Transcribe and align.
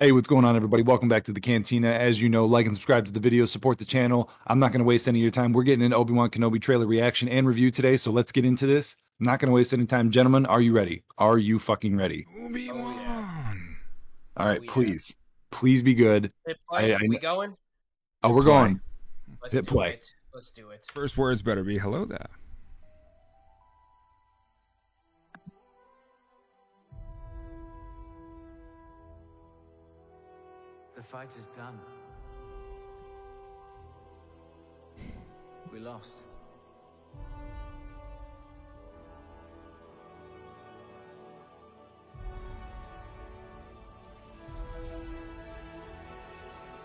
Hey, 0.00 0.10
what's 0.10 0.26
going 0.26 0.44
on, 0.44 0.56
everybody? 0.56 0.82
Welcome 0.82 1.08
back 1.08 1.22
to 1.24 1.32
the 1.32 1.40
Cantina. 1.40 1.88
As 1.88 2.20
you 2.20 2.28
know, 2.28 2.46
like 2.46 2.66
and 2.66 2.74
subscribe 2.74 3.06
to 3.06 3.12
the 3.12 3.20
video, 3.20 3.44
support 3.44 3.78
the 3.78 3.84
channel. 3.84 4.28
I'm 4.48 4.58
not 4.58 4.72
going 4.72 4.80
to 4.80 4.84
waste 4.84 5.06
any 5.06 5.20
of 5.20 5.22
your 5.22 5.30
time. 5.30 5.52
We're 5.52 5.62
getting 5.62 5.84
an 5.84 5.94
Obi 5.94 6.12
Wan 6.12 6.30
Kenobi 6.30 6.60
trailer 6.60 6.84
reaction 6.86 7.28
and 7.28 7.46
review 7.46 7.70
today, 7.70 7.96
so 7.96 8.10
let's 8.10 8.32
get 8.32 8.44
into 8.44 8.66
this. 8.66 8.96
I'm 9.20 9.26
not 9.26 9.38
going 9.38 9.50
to 9.50 9.54
waste 9.54 9.72
any 9.72 9.86
time. 9.86 10.10
Gentlemen, 10.10 10.46
are 10.46 10.60
you 10.60 10.72
ready? 10.72 11.04
Are 11.16 11.38
you 11.38 11.60
fucking 11.60 11.96
ready? 11.96 12.26
Obi 12.44 12.70
Wan. 12.72 13.76
All 14.36 14.46
right, 14.48 14.58
Oh, 14.60 14.64
yeah. 14.64 14.70
please. 14.72 15.14
Please 15.52 15.80
be 15.80 15.94
good. 15.94 16.32
Hit 16.44 16.58
play. 16.68 16.92
I- 16.92 16.96
I 16.98 17.00
we 17.08 17.18
going? 17.18 17.56
Oh, 18.24 18.30
we're 18.32 18.42
Play. 18.42 18.50
going. 18.50 18.80
Let's 19.42 19.54
Hit 19.54 19.66
play. 19.68 19.90
it. 19.92 20.12
Let's 20.34 20.50
do 20.50 20.70
it. 20.70 20.84
First 20.92 21.16
words 21.16 21.40
better 21.40 21.62
be 21.62 21.78
hello 21.78 22.04
there. 22.04 22.26
Fight 31.04 31.36
is 31.36 31.46
done. 31.56 31.78
We 35.72 35.80
lost. 35.80 36.24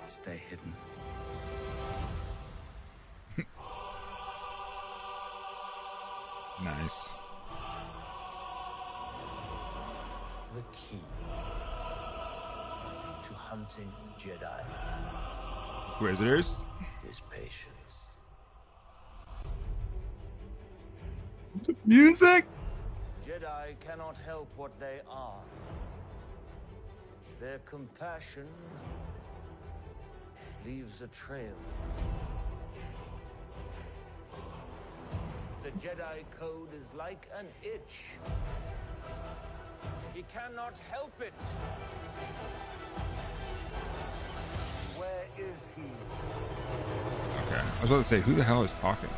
Stay 0.05 0.41
hidden. 0.49 0.73
Nice. 6.63 7.09
The 10.53 10.61
key 10.73 11.01
to 13.23 13.33
hunting 13.33 13.91
Jedi 14.17 14.63
Inquisitors. 15.93 16.55
is 17.09 17.21
patience. 17.29 17.79
Music? 21.85 22.45
Jedi 23.27 23.75
cannot 23.79 24.17
help 24.25 24.49
what 24.55 24.71
they 24.79 25.01
are. 25.09 25.41
Their 27.39 27.59
compassion 27.59 28.47
leaves 30.65 31.01
a 31.01 31.07
trail. 31.07 31.55
The 35.63 35.71
Jedi 35.71 36.23
Code 36.39 36.73
is 36.77 36.85
like 36.97 37.27
an 37.37 37.47
itch. 37.61 38.17
He 40.13 40.23
cannot 40.33 40.73
help 40.89 41.13
it. 41.21 41.33
Where 45.39 45.53
is 45.53 45.73
he? 45.73 45.81
Okay. 47.47 47.61
I 47.61 47.81
was 47.81 47.91
about 47.91 48.03
to 48.03 48.03
say, 48.03 48.19
who 48.19 48.33
the 48.33 48.43
hell 48.43 48.63
is 48.63 48.73
talking? 48.73 49.09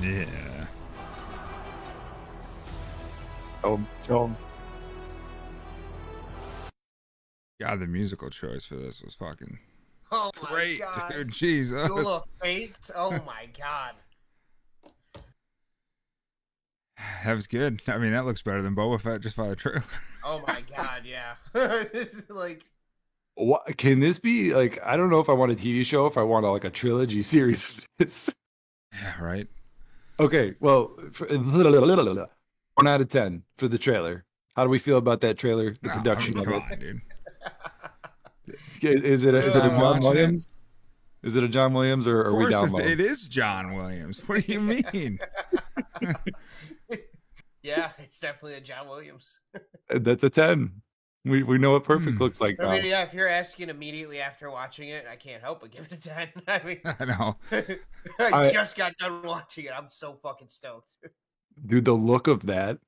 Yeah. 0.00 0.66
Oh, 3.64 3.80
oh. 4.10 4.36
God, 7.60 7.80
the 7.80 7.86
musical 7.86 8.30
choice 8.30 8.64
for 8.64 8.76
this 8.76 9.02
was 9.02 9.14
fucking 9.14 9.58
Oh 10.10 10.30
great, 10.34 10.80
my 10.80 10.86
god. 10.86 11.12
dude. 11.12 11.32
Jesus. 11.32 11.86
Duel 11.88 12.08
of 12.08 12.24
Fates. 12.40 12.90
Oh 12.94 13.10
my 13.26 13.48
god. 13.58 13.92
That 17.24 17.34
was 17.34 17.46
good. 17.46 17.80
I 17.86 17.98
mean, 17.98 18.12
that 18.12 18.24
looks 18.24 18.42
better 18.42 18.60
than 18.62 18.74
Boba 18.74 19.00
Fett 19.00 19.20
just 19.20 19.36
by 19.36 19.48
the 19.48 19.56
trailer. 19.56 19.84
Oh 20.24 20.42
my 20.48 20.62
god. 20.76 21.02
Yeah. 21.06 21.34
this 21.92 22.12
is 22.12 22.28
like. 22.28 22.64
What 23.36 23.76
can 23.78 24.00
this 24.00 24.18
be 24.18 24.52
like? 24.52 24.78
I 24.84 24.96
don't 24.96 25.10
know 25.10 25.20
if 25.20 25.28
I 25.28 25.32
want 25.32 25.52
a 25.52 25.54
TV 25.54 25.84
show, 25.84 26.06
if 26.06 26.18
I 26.18 26.22
want 26.22 26.44
a, 26.44 26.50
like 26.50 26.64
a 26.64 26.70
trilogy 26.70 27.22
series. 27.22 27.70
of 27.78 27.88
this. 27.98 28.34
yeah, 28.92 29.22
right. 29.22 29.46
okay, 30.18 30.54
well, 30.58 30.90
for, 31.12 31.26
one 32.74 32.88
out 32.88 33.00
of 33.00 33.08
ten 33.08 33.44
for 33.56 33.68
the 33.68 33.78
trailer. 33.78 34.24
How 34.56 34.64
do 34.64 34.70
we 34.70 34.78
feel 34.80 34.98
about 34.98 35.20
that 35.20 35.38
trailer? 35.38 35.70
The 35.80 35.88
Nah, 35.88 35.94
production 35.94 36.36
I 36.36 36.40
mean, 36.44 36.48
of 36.48 36.54
it. 36.54 36.72
on, 36.72 36.78
dude. 36.80 37.00
Is 38.82 39.24
it 39.24 39.34
a, 39.34 39.38
is 39.38 39.54
it 39.56 39.62
a 39.62 39.62
I'm 39.64 39.76
John. 39.76 40.00
Williams? 40.00 40.46
Is 41.22 41.34
it 41.36 41.42
a 41.44 41.48
John 41.48 41.72
Williams 41.74 42.06
or 42.06 42.20
are 42.20 42.32
we 42.34 42.44
course, 42.44 42.52
down 42.52 42.70
low? 42.72 42.78
it 42.80 43.00
is 43.00 43.26
John 43.28 43.74
Williams. 43.74 44.20
What 44.28 44.46
do 44.46 44.52
you 44.52 44.60
mean? 44.60 45.18
Yeah, 47.62 47.90
it's 47.98 48.18
definitely 48.20 48.54
a 48.54 48.60
John 48.60 48.88
Williams. 48.88 49.26
That's 49.90 50.22
a 50.22 50.30
ten. 50.30 50.80
We 51.24 51.42
we 51.42 51.58
know 51.58 51.72
what 51.72 51.84
perfect 51.84 52.16
Hmm. 52.16 52.22
looks 52.22 52.40
like 52.40 52.56
I 52.60 52.64
now. 52.64 52.70
mean, 52.72 52.84
yeah, 52.86 53.02
if 53.02 53.12
you're 53.12 53.28
asking 53.28 53.68
immediately 53.68 54.20
after 54.20 54.50
watching 54.50 54.88
it, 54.90 55.06
I 55.10 55.16
can't 55.16 55.42
help 55.42 55.60
but 55.60 55.72
give 55.72 55.86
it 55.90 55.92
a 55.92 56.00
10. 56.00 56.28
I 56.46 56.62
mean, 56.64 56.80
I 56.84 57.04
know. 57.04 57.36
I, 57.52 57.78
I- 58.20 58.52
just 58.52 58.76
got 58.76 58.96
done 58.98 59.22
watching 59.24 59.64
it. 59.66 59.72
I'm 59.76 59.88
so 59.90 60.14
fucking 60.22 60.48
stoked. 60.48 60.96
Dude, 61.66 61.84
the 61.84 61.92
look 61.92 62.28
of 62.28 62.46
that 62.46 62.78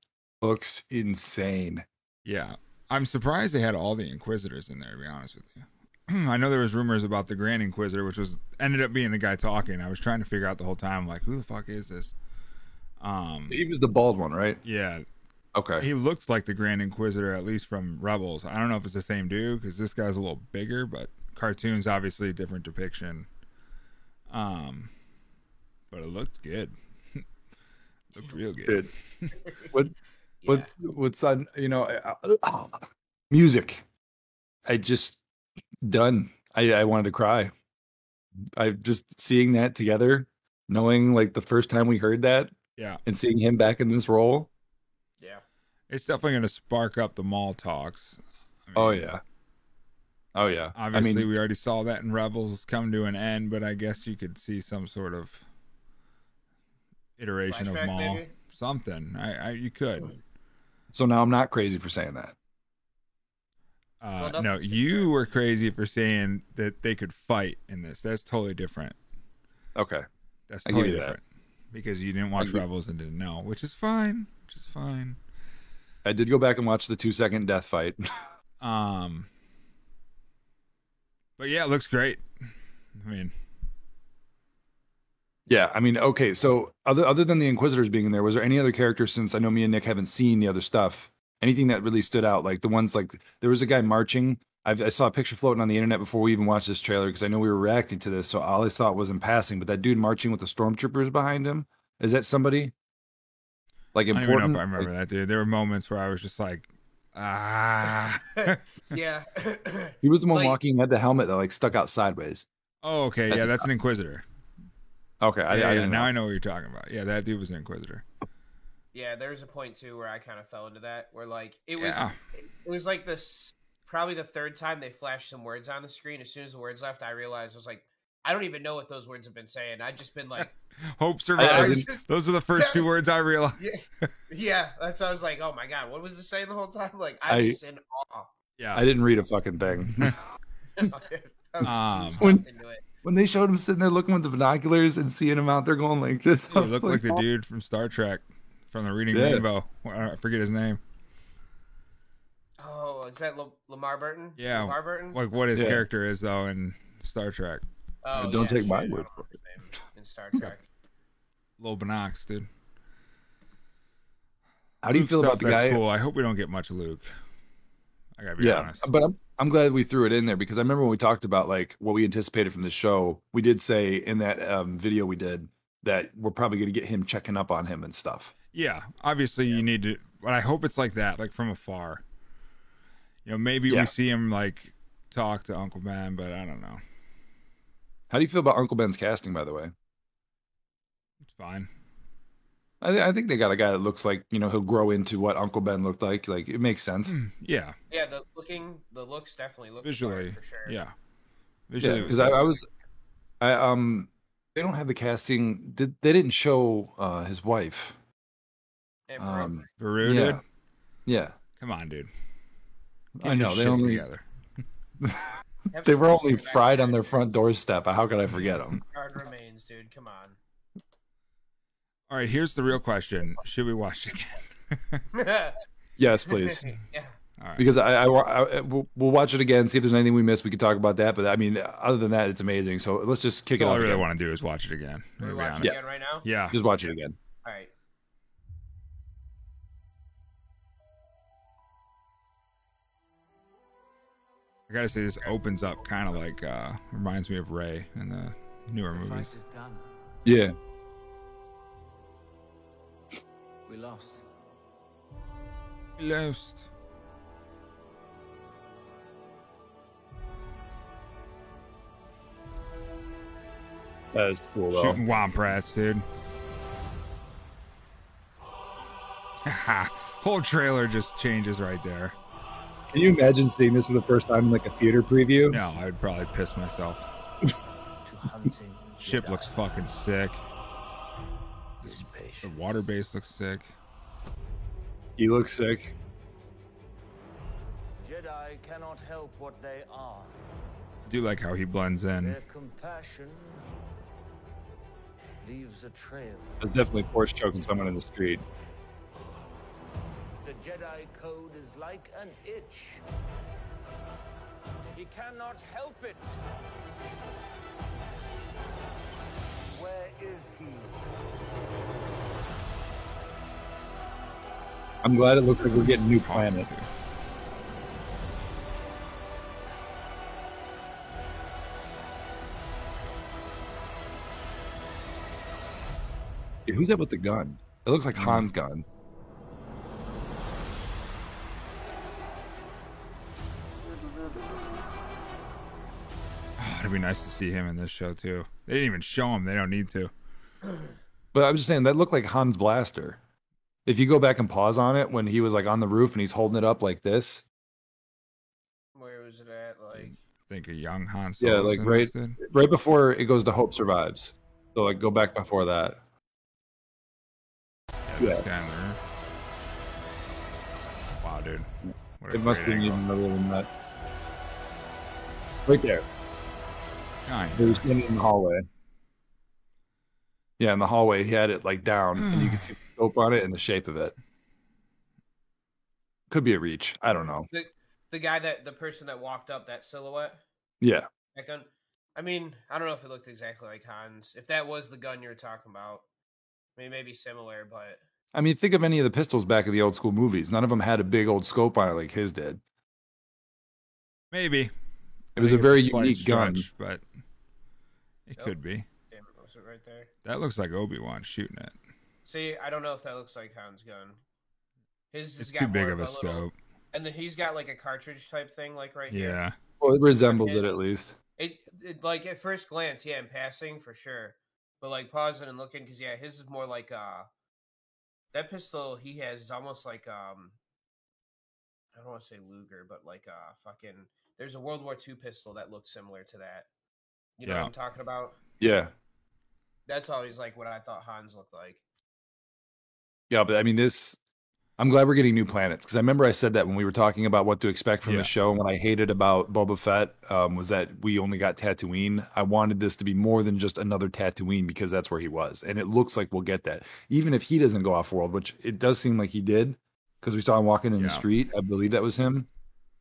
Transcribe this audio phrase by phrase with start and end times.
[0.40, 1.84] looks insane.
[2.24, 2.54] Yeah,
[2.90, 4.92] I'm surprised they had all the Inquisitors in there.
[4.92, 8.18] To be honest with you, I know there was rumors about the Grand Inquisitor, which
[8.18, 9.80] was ended up being the guy talking.
[9.80, 12.14] I was trying to figure out the whole time, like, who the fuck is this?
[13.00, 14.58] Um, He was the bald one, right?
[14.64, 15.00] yeah,
[15.56, 15.80] Okay.
[15.84, 18.44] he looked like the Grand Inquisitor, at least from Rebels.
[18.44, 21.08] I don't know if it's the same dude because this guy's a little bigger, but
[21.34, 23.26] cartoons obviously a different depiction.
[24.32, 24.90] Um,
[25.90, 26.70] but it looked good.
[28.16, 28.88] looked real good.
[29.20, 29.30] Dude.
[29.72, 29.86] What
[30.44, 32.66] what what's on you know uh,
[33.30, 33.82] music
[34.66, 35.18] i just
[35.88, 37.50] done i i wanted to cry
[38.56, 40.26] i just seeing that together
[40.68, 44.08] knowing like the first time we heard that Yeah, and seeing him back in this
[44.08, 44.48] role
[45.20, 45.40] Yeah.
[45.88, 48.18] it's definitely going to spark up the Maul talks.
[48.68, 49.18] I oh yeah
[50.36, 53.50] oh yeah Obviously, i mean we already saw that in Rebels come to an end,
[53.50, 55.32] but I guess you could see some sort of
[57.18, 58.28] iteration of Maul maybe?
[58.56, 59.16] Something.
[59.18, 60.22] I, I you could.
[60.92, 62.34] So now i'm not crazy for saying that
[64.02, 68.00] Uh, Well, no, nothing's you were crazy for saying that they could fight in this.
[68.00, 68.94] That's totally different.
[69.76, 70.02] okay
[70.48, 71.00] That's totally you that.
[71.00, 71.22] different
[71.72, 74.26] because you didn't watch give- Rebels and didn't know, which is fine.
[74.46, 75.16] Which is fine.
[76.04, 77.94] i did go back and watch the two second death fight
[78.62, 79.26] Um,
[81.38, 82.18] but yeah, it looks great.
[82.42, 83.30] I mean,
[85.46, 86.32] Yeah, I mean, okay.
[86.34, 89.12] So other other than the Inquisitors being in there, was there any other characters?
[89.12, 91.10] Since I know me and Nick haven't seen the other stuff,
[91.42, 92.44] anything that really stood out?
[92.44, 94.38] Like the ones like there was a guy marching.
[94.64, 97.06] I've, I saw a picture floating on the internet before we even watched this trailer
[97.06, 98.28] because I know we were reacting to this.
[98.28, 99.58] So all I saw was in passing.
[99.58, 101.64] But that dude marching with the stormtroopers behind him
[101.98, 102.72] is that somebody
[103.94, 104.52] like I don't even important?
[104.52, 105.28] know if I remember that, dude.
[105.28, 106.68] There were moments where I was just like,
[107.16, 108.20] ah.
[108.94, 109.24] Yeah.
[110.02, 112.46] He was the one Like- walking had the helmet that like stuck out sideways.
[112.82, 113.34] oh, okay.
[113.34, 114.24] Yeah, that's an Inquisitor.
[115.22, 116.02] Okay, I, yeah, I yeah, now know.
[116.02, 116.90] I know what you're talking about.
[116.90, 118.04] Yeah, that dude was an Inquisitor.
[118.92, 121.54] Yeah, there was a point too where I kind of fell into that, where like
[121.66, 122.10] it was, Yeah.
[122.34, 123.52] it was like this
[123.86, 126.20] probably the third time they flashed some words on the screen.
[126.20, 127.82] As soon as the words left, I realized I was like,
[128.24, 129.80] I don't even know what those words have been saying.
[129.80, 130.52] I've just been like,
[130.98, 131.84] Hope I survives.
[131.84, 133.54] didn't- Those are the first two words I realized.
[133.60, 134.68] yeah, yeah.
[134.80, 136.90] That's why I was like, oh my god, what was it saying the whole time?
[136.94, 137.78] Like I I- was in
[138.12, 138.24] awe.
[138.58, 138.76] Yeah.
[138.76, 139.94] I didn't read a fucking thing.
[140.78, 140.92] I was
[141.54, 142.78] too Um, sucked into it.
[143.02, 145.76] When they showed him sitting there looking with the binoculars and seeing him out there
[145.76, 147.20] going like this, I looked was look like the oh.
[147.20, 148.20] dude from Star Trek,
[148.70, 149.24] from the Reading Yeah.
[149.24, 149.64] Rainbow.
[149.86, 150.78] I forget his name.
[152.64, 154.32] Oh, is that L- Lamar Burton?
[154.36, 155.14] Yeah, Lamar Burton.
[155.14, 155.68] Like what his Yeah.
[155.68, 157.60] character is though in Star Trek.
[158.04, 159.40] Oh, Don't take my shit, I word for it.
[159.96, 160.58] In Star Trek.
[161.58, 162.46] Little Binox, dude.
[164.82, 165.70] How do you Luke feel about stuff, the that's guy?
[165.72, 165.88] Cool.
[165.88, 167.02] I hope we don't get much Luke.
[168.18, 168.82] I gotta be yeah, honest.
[168.88, 171.24] but I'm I'm glad we threw it in there because I remember when we talked
[171.24, 173.20] about like what we anticipated from the show.
[173.32, 175.48] We did say in that um, video we did
[175.82, 178.34] that we're probably going to get him checking up on him and stuff.
[178.52, 182.02] Yeah, obviously you need to, but I hope it's like that, like from afar.
[183.24, 183.80] You know, maybe Yeah.
[183.80, 184.74] we see him like
[185.10, 186.76] talk to Uncle Ben, but I don't know.
[188.10, 189.70] How do you feel about Uncle Ben's casting, by the way?
[191.22, 191.68] It's fine.
[192.82, 194.90] I, th- I think they got a guy that looks like you know he'll grow
[194.90, 196.28] into what Uncle Ben looked like.
[196.28, 197.10] Like it makes sense.
[197.10, 200.58] Mm, Yeah, Yeah, the looking, the looks definitely look visually, for sure.
[200.68, 200.88] yeah, Yeah,
[201.68, 201.98] visually.
[202.00, 202.28] it because I.
[202.30, 202.64] I was,
[203.42, 204.08] I um,
[204.54, 205.72] they don't have the casting.
[205.74, 207.94] Did they didn't show uh his wife?
[209.08, 210.24] And Um, Beru, yeah.
[210.32, 210.40] dude.
[211.06, 211.28] yeah,
[211.60, 212.08] Come on, dude.
[213.24, 214.22] I Get your know they only together.
[215.84, 217.06] they were only fried on their it.
[217.06, 217.86] front doorstep.
[217.86, 218.82] How could I forget them?
[218.94, 219.92] Hard remains, dude.
[219.94, 220.28] Come on.
[222.10, 225.52] All right, here's the real question: Should we watch it again?
[225.96, 226.64] Yes, please.
[226.94, 227.02] yeah.
[227.42, 227.58] All right.
[227.58, 230.44] Because I, I, I we'll, we'll watch it again, see if there's anything we missed.
[230.44, 231.14] We could talk about that.
[231.14, 232.78] But I mean, other than that, it's amazing.
[232.78, 233.80] So let's just kick That's all it I off.
[233.82, 234.00] really again.
[234.00, 235.02] want to do is watch it again.
[235.20, 235.64] Are we to be watching honest.
[235.66, 235.70] Yeah.
[235.72, 236.20] again right now?
[236.24, 236.48] Yeah.
[236.52, 237.12] Just watch it again.
[237.46, 237.68] All right.
[244.68, 248.08] I gotta say, this opens up kind of like uh reminds me of Rey in
[248.08, 248.32] the
[248.72, 249.34] newer The fight movies.
[249.34, 249.76] is done.
[250.24, 250.50] Yeah.
[253.70, 254.22] We lost.
[255.98, 256.56] We Lost.
[264.12, 264.90] That is cool though.
[264.90, 266.02] Shooting womp rats, dude.
[269.46, 272.12] Whole trailer just changes right there.
[272.90, 275.52] Can you imagine seeing this for the first time in like a theater preview?
[275.52, 276.98] No, I'd probably piss myself.
[278.98, 280.30] Ship looks fucking sick.
[282.60, 282.82] Is The patience.
[282.82, 283.60] water base looks sick.
[285.16, 285.94] He looks sick.
[288.08, 290.22] Jedi cannot help what they are.
[291.06, 292.24] I do like how he blends in.
[292.24, 293.28] Their compassion
[295.48, 296.36] leaves a trail.
[296.60, 298.40] That's definitely force choking someone in the street.
[300.46, 303.00] The Jedi code is like an itch.
[304.96, 306.16] He cannot help it.
[309.80, 310.66] Where is he?
[315.02, 316.66] I'm glad it looks like we're getting a new planet.
[326.66, 327.58] Dude, who's that with the gun?
[327.86, 328.24] It looks like hmm.
[328.24, 328.84] Han's gun.
[336.58, 338.44] Oh, it'd be nice to see him in this show too.
[338.66, 339.46] They didn't even show him.
[339.46, 340.10] They don't need to.
[341.32, 343.18] But I'm just saying that looked like Han's blaster.
[343.86, 346.12] If you go back and pause on it when he was like on the roof
[346.12, 347.44] and he's holding it up like this,
[348.94, 349.76] Where was it at?
[349.82, 351.54] Like, I Think a young Han Solo.
[351.54, 354.34] Yeah, like, right- this, right before it goes to Hope Survives.
[354.74, 355.98] So like go back before that.
[357.92, 358.44] Yeah, this Yeah.
[358.44, 358.94] guy in the room.
[361.24, 361.64] Wow, dude.
[362.20, 362.98] What It must be great been angle.
[362.98, 363.66] even earlier than that.
[365.66, 366.02] Right there.
[367.26, 368.60] Kind He was standing in the hallway.
[370.60, 372.48] Yeah, in the hallway, he had it like down, and you hmm.
[372.50, 374.14] could see the scope on it and the shape of it.
[376.28, 376.94] Could be a reach.
[377.00, 377.46] I don't know.
[377.50, 377.64] the
[378.10, 380.34] the guy that the person that walked up that silhouette
[380.80, 381.64] Yeah, that gun.
[382.14, 384.34] I mean, I don't know if it looked exactly like Han's.
[384.36, 386.02] If that was the gun you're talking about,
[386.76, 387.98] I mean, maybe similar, but
[388.34, 390.52] I mean, think of any of the pistols back in the old school movies.
[390.52, 392.60] None of them had a big old scope on it like his did.
[394.30, 394.68] Maybe.
[395.36, 396.56] It was a very slight unique gun.
[396.78, 397.00] but
[398.26, 398.46] it Nope.
[398.46, 398.84] could be.
[399.70, 400.04] Damn, was it right there?
[400.24, 401.72] That looks like Obi Wan shooting it.
[402.24, 404.12] See, I don't know if that looks like Han's gun.
[405.12, 406.52] His has too big more of a little- scope.
[406.94, 409.30] and then he's got like a cartridge type thing, like right here.
[409.30, 409.52] Yeah.
[409.80, 411.14] Well, it resembles it at least.
[411.38, 414.34] It, it like at first glance, yeah, in passing for sure,
[414.80, 417.22] but like pausing and looking, because yeah, his is more like uh,
[418.34, 420.50] that pistol he has is almost like um,
[421.96, 424.04] I don't want to say Luger, but like uh, fucking.
[424.38, 426.66] There's a World War II pistol that looks similar to that.
[427.38, 427.60] You know Yeah.
[427.60, 428.34] what I'm talking about?
[428.58, 428.86] Yeah,
[429.90, 431.76] That's always like what I thought Hans looked like.
[433.28, 434.16] yeah, but I mean this.
[434.78, 436.92] I'm glad we're getting new planets because I remember I said that when we were
[436.92, 438.20] talking about what to expect from Yeah.
[438.20, 438.48] the show.
[438.48, 442.26] And what I hated about Boba Fett um, was that we only got Tatooine.
[442.34, 445.62] I wanted this to be more than just another Tatooine because that's where he was,
[445.64, 446.84] and it looks like we'll get that.
[447.10, 449.76] Even if he doesn't go off world, which it does seem like he did,
[450.20, 451.08] because we saw him walking in Yeah.
[451.08, 451.50] the street.
[451.56, 452.48] I believe that was him.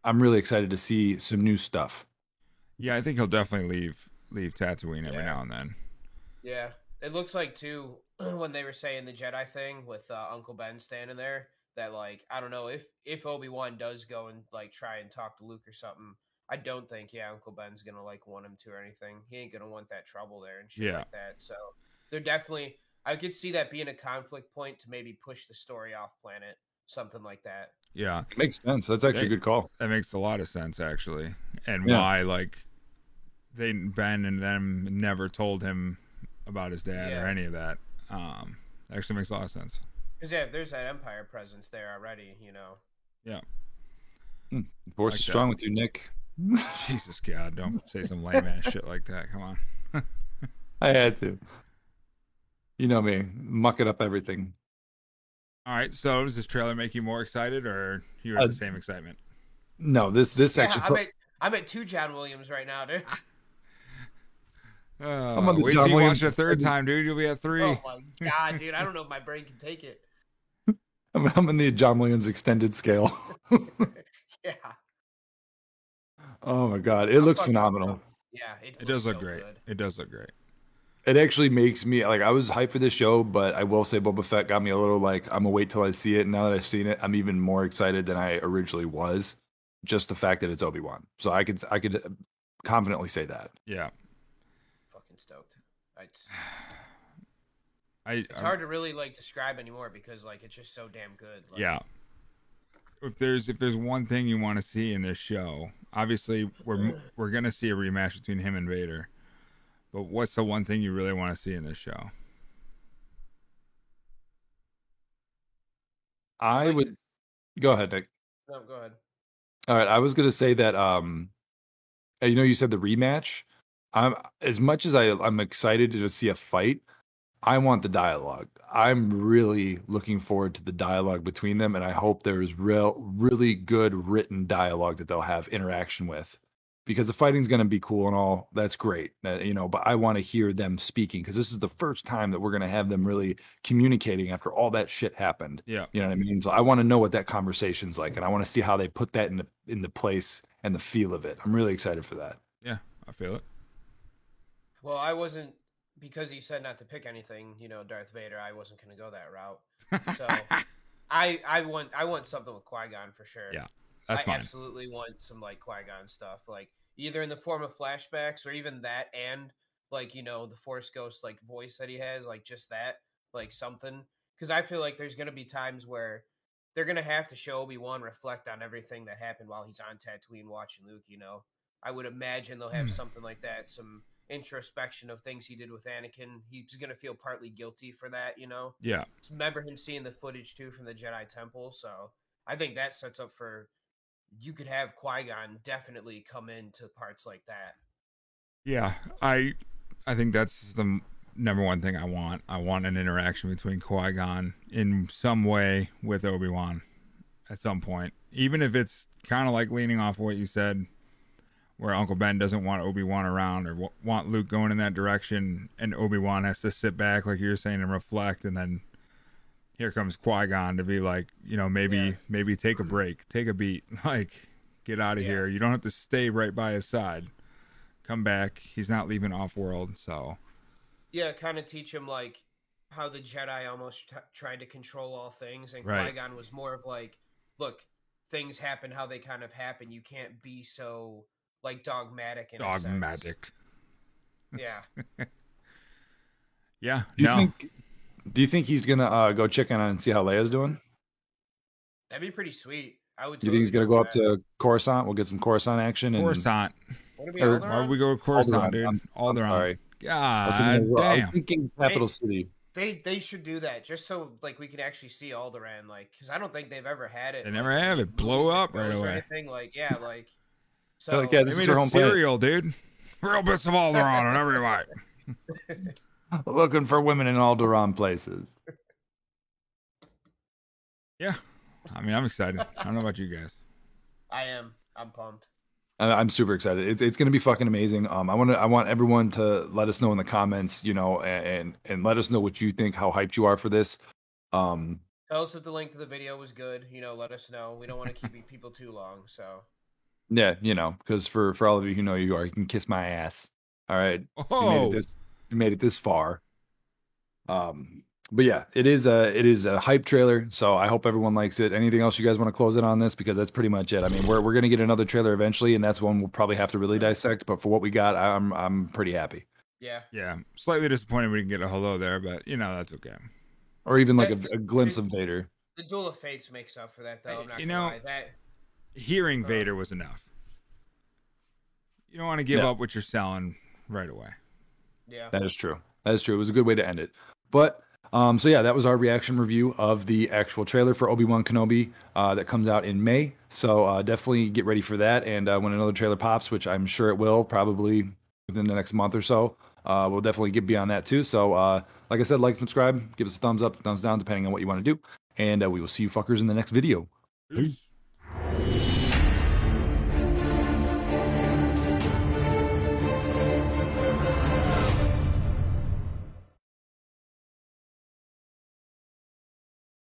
[0.03, 2.05] I'm really excited to see some new stuff.
[2.77, 5.25] Yeah, I think he'll definitely leave leave Tatooine every Yeah.
[5.25, 5.75] now and then.
[6.43, 10.53] Yeah, it looks like too when they were saying the Jedi thing with uh, Uncle
[10.53, 11.47] Ben standing there.
[11.75, 15.09] That like I don't know if if Obi Wan does go and like try and
[15.09, 16.13] talk to Luke or something.
[16.49, 19.17] I don't think yeah Uncle Ben's gonna like want him to or anything.
[19.29, 20.97] He ain't gonna want that trouble there and shit Yeah.
[20.97, 21.35] like that.
[21.37, 21.53] So
[22.09, 25.93] they're definitely I could see that being a conflict point to maybe push the story
[25.93, 27.71] off planet, something like that.
[27.93, 28.87] Yeah, It makes sense.
[28.87, 29.71] That's actually a good call.
[29.79, 31.33] that makes a lot of sense actually,
[31.65, 31.97] and Yeah.
[31.99, 32.57] why like
[33.55, 35.97] they Ben and them never told him
[36.49, 37.77] about his dad or any of that.
[38.09, 38.57] Um,
[38.93, 39.79] actually makes a lot of sense.
[40.19, 42.35] Because yeah, there's that Empire presence there already.
[42.43, 42.73] You know.
[43.23, 43.39] Yeah.
[44.95, 45.31] Force Like is that.
[45.31, 46.09] strong with you, Nick.
[46.87, 49.31] Jesus God, don't say some lame ass shit like that.
[49.31, 49.57] Come on.
[50.81, 51.37] I had to.
[52.77, 54.53] You know me, mucking up everything.
[55.65, 58.55] All right, so does this trailer make you more excited, or you Uh, have the
[58.55, 59.17] same excitement?
[59.77, 60.81] No, this this Yeah, actually.
[60.83, 61.07] I'm at
[61.41, 63.03] I'm at two John Williams right now, dude.
[65.01, 67.05] Uh, on the wait John till you Williams watch it a third time, dude.
[67.05, 67.63] You'll be at three.
[67.63, 68.73] Oh my god, dude!
[68.73, 70.01] I don't know if my brain can take it.
[71.15, 73.11] I'm, I'm in the John Williams extended scale.
[74.45, 74.53] Yeah,
[76.43, 77.99] oh my god, it looks phenomenal.
[78.31, 79.41] yeah, it, It does look so great.
[79.43, 79.59] good.
[79.67, 80.31] It does look great.
[81.05, 83.99] It actually makes me like I was hyped for this show, but I will say
[83.99, 86.21] Boba Fett got me a little like I'm gonna wait till I see it.
[86.21, 89.35] And now that I've seen it, I'm even more excited than I originally was.
[89.85, 92.01] Just the fact that it's Obi Wan, so I could I could
[92.63, 93.51] confidently say that.
[93.65, 93.98] Yeah, Fucking
[95.19, 95.55] stoked.
[96.01, 96.27] It's,
[98.05, 98.13] I.
[98.13, 101.43] it's I'm- hard to really like describe anymore because like it's just so damn good.
[101.51, 101.79] Like, Yeah.
[103.01, 106.99] If there's if there's one thing you want to see in this show, obviously we're
[107.15, 109.07] we're gonna see a rematch between him and Vader.
[109.93, 112.11] But what's the one thing you really want to see in this show?
[116.39, 116.97] I Like would
[117.59, 118.07] go ahead, Nick.
[118.49, 118.91] No, go ahead.
[119.67, 120.75] All right, I was gonna say that.
[120.75, 121.29] Um,
[122.21, 123.43] you know, you said the rematch.
[123.93, 126.81] I'm as much as I I'm excited to see a fight.
[127.41, 128.49] I want the dialogue.
[128.71, 133.55] I'm really looking forward to the dialogue between them, and I hope there's real, really
[133.55, 136.37] good written dialogue that they'll have interaction with.
[136.85, 139.67] Because the fighting's going to be cool and all, that's great, uh, you know.
[139.67, 142.49] But I want to hear them speaking because this is the first time that we're
[142.49, 145.61] going to have them really communicating after all that shit happened.
[145.67, 145.85] Yeah.
[145.91, 146.41] You know what I mean?
[146.41, 148.75] So I want to know what that conversation's like, and I want to see how
[148.75, 151.37] they put that in the in the place and the feel of it.
[151.45, 152.37] I'm really excited for that.
[152.63, 152.77] Yeah,
[153.07, 153.43] I feel it.
[154.81, 155.53] Well, I wasn't
[155.99, 157.55] because he said not to pick anything.
[157.59, 158.39] You know, Darth Vader.
[158.39, 159.59] I wasn't going to go that route.
[160.17, 160.27] So
[161.11, 163.53] I I want I want something with Qui Gon for sure.
[163.53, 163.67] Yeah,
[164.07, 167.75] That's I absolutely want some like Qui Gon stuff, like either in the form of
[167.77, 169.51] flashbacks or even that, and
[169.91, 172.97] like you know the Force Ghost like voice that he has, like just that,
[173.33, 174.03] like something.
[174.37, 176.23] Because I feel like there's gonna be times where
[176.75, 179.97] they're gonna have to show Obi Wan reflect on everything that happened while he's on
[179.97, 181.03] Tatooine watching Luke.
[181.07, 181.43] You know,
[181.83, 182.93] I would imagine they'll have Hmm.
[182.93, 186.41] something like that, some introspection of things he did with Anakin.
[186.49, 189.05] He's gonna feel partly guilty for that, you know Yeah.
[189.31, 191.71] remember him seeing the footage too from the Jedi Temple.
[191.71, 192.11] So
[192.47, 193.69] I think that sets up for
[194.39, 197.75] you could have Qui Gon definitely come into parts like that.
[198.63, 199.53] Yeah, I
[200.05, 200.99] I think that's the
[201.35, 202.43] number one thing I want.
[202.47, 206.81] I want an interaction between Qui Gon in some way with Obi Wan
[207.49, 210.85] at some point, even if it's kind of like leaning off what you said,
[211.79, 214.93] where Uncle Ben doesn't want Obi Wan around or w- want Luke going in that
[214.93, 218.81] direction, and Obi Wan has to sit back, like you're saying, and reflect, and then
[219.77, 222.11] here comes Qui Gon to be like, you know, maybe Yeah.
[222.27, 224.31] maybe take a break, take a beat, like
[224.83, 225.29] get out of Yeah.
[225.29, 225.47] here.
[225.47, 227.27] You don't have to stay right by his side
[228.03, 228.59] come back.
[228.59, 230.37] He's not leaving off world, so
[231.11, 232.41] Yeah, kind of teach him like
[232.89, 236.07] how the Jedi almost t- tried to control all things, and Right.
[236.07, 237.17] Qui Gon was more of like,
[237.57, 237.85] look,
[238.29, 239.91] things happen how they kind of happen.
[239.91, 241.25] You can't be so
[241.63, 242.51] like dogmatic.
[242.53, 243.51] In a sense." dogmatic.
[244.57, 244.81] Yeah,
[246.81, 247.69] Yeah, Do you no, think?
[248.31, 250.79] Do you think he's gonna uh, go check in on and see how Leia's doing?
[252.09, 252.97] that'd be pretty sweet.
[253.17, 253.39] I would.
[253.39, 255.05] Do you think he's gonna totally go up to Coruscant?
[255.05, 256.15] We'll get some Coruscant action.
[256.15, 256.73] And Coruscant.
[257.17, 257.69] What are we, or- Alderaan?
[257.69, 258.71] Why would we go with Coruscant, Alderaan.
[258.71, 258.85] dude?
[258.85, 259.49] I'm- Alderaan.
[259.49, 259.77] sorry.
[260.09, 262.49] I was, God thinking, of- I was thinking capital city.
[262.73, 266.29] They they should do that just so like we can actually see Alderaan, like because
[266.29, 267.43] I don't think they've ever had it.
[267.43, 269.11] They like, never have it blow up right shows or away.
[269.11, 270.27] Anything like yeah, like
[270.99, 271.11] so.
[271.11, 272.39] They're like, yeah, They this made is our a home planet.
[272.39, 272.73] dude.
[273.21, 276.45] Real bits of Alderaan on every bite.
[276.45, 278.55] Looking for women in Alderaan places.
[281.19, 281.33] Yeah.
[281.93, 282.61] I mean, I'm excited.
[282.77, 283.55] I don't know about you guys.
[284.31, 284.73] I am.
[284.95, 285.47] I'm pumped.
[285.99, 286.87] I- I'm super excited.
[286.87, 288.07] It's it's gonna be fucking amazing.
[288.09, 290.93] Um, I want to I want everyone to let us know in the comments, you
[290.93, 293.97] know, and and let us know what you think, how hyped you are for this.
[294.53, 296.85] Um, Tell us if the link to the video was good.
[296.91, 297.75] You know, let us know.
[297.79, 299.23] We don't want to keep people too long.
[299.25, 299.61] So
[300.29, 302.51] yeah, you know, because for for all of you who know who you are, you
[302.51, 303.49] can kiss my ass.
[303.89, 305.07] All right, you made Oh, it this
[305.49, 306.41] you made it this far.
[307.47, 310.45] Um, but yeah, it is a it is a hype trailer.
[310.49, 311.73] So I hope everyone likes it.
[311.73, 314.03] Anything else you guys want to close it on this because that's pretty much it.
[314.03, 316.71] I mean, we're we're gonna get another trailer eventually, and that's one we'll probably have
[316.73, 317.45] to really dissect.
[317.47, 319.45] But for what we got, I'm I'm pretty happy.
[319.79, 320.37] yeah, yeah.
[320.55, 323.15] Slightly disappointed we didn't get a hello there, but you know that's okay.
[323.85, 325.49] Or even like a, a glimpse of Vader.
[325.75, 327.41] the Duel of Fates makes up for that, though.
[327.41, 327.99] I'm not You gonna know- lie.
[328.03, 328.29] That
[328.99, 329.47] Hearing Uh.
[329.47, 330.23] Vader was enough.
[332.11, 332.69] You don't want to give Yeah.
[332.69, 333.55] up what you're selling
[333.87, 334.29] right away.
[335.07, 335.29] yeah.
[335.31, 335.79] That is true.
[336.05, 336.35] That is true.
[336.35, 337.11] It was a good way to end it.
[337.51, 337.81] But
[338.13, 341.43] um, so yeah, that was our reaction review of the actual trailer for Obi Wan
[341.43, 343.33] Kenobi uh, that comes out in May.
[343.49, 345.23] So uh, definitely get ready for that.
[345.25, 348.07] And uh, when another trailer pops, which I'm sure it will, probably
[348.47, 351.21] within the next month or so, uh, we'll definitely get beyond that too.
[351.23, 354.45] So uh, like I said, like, subscribe, give us a thumbs up, thumbs down, depending
[354.47, 354.99] on what you want to do.
[355.37, 357.07] And uh, we will see you fuckers in the next video.
[357.51, 357.85] Peace.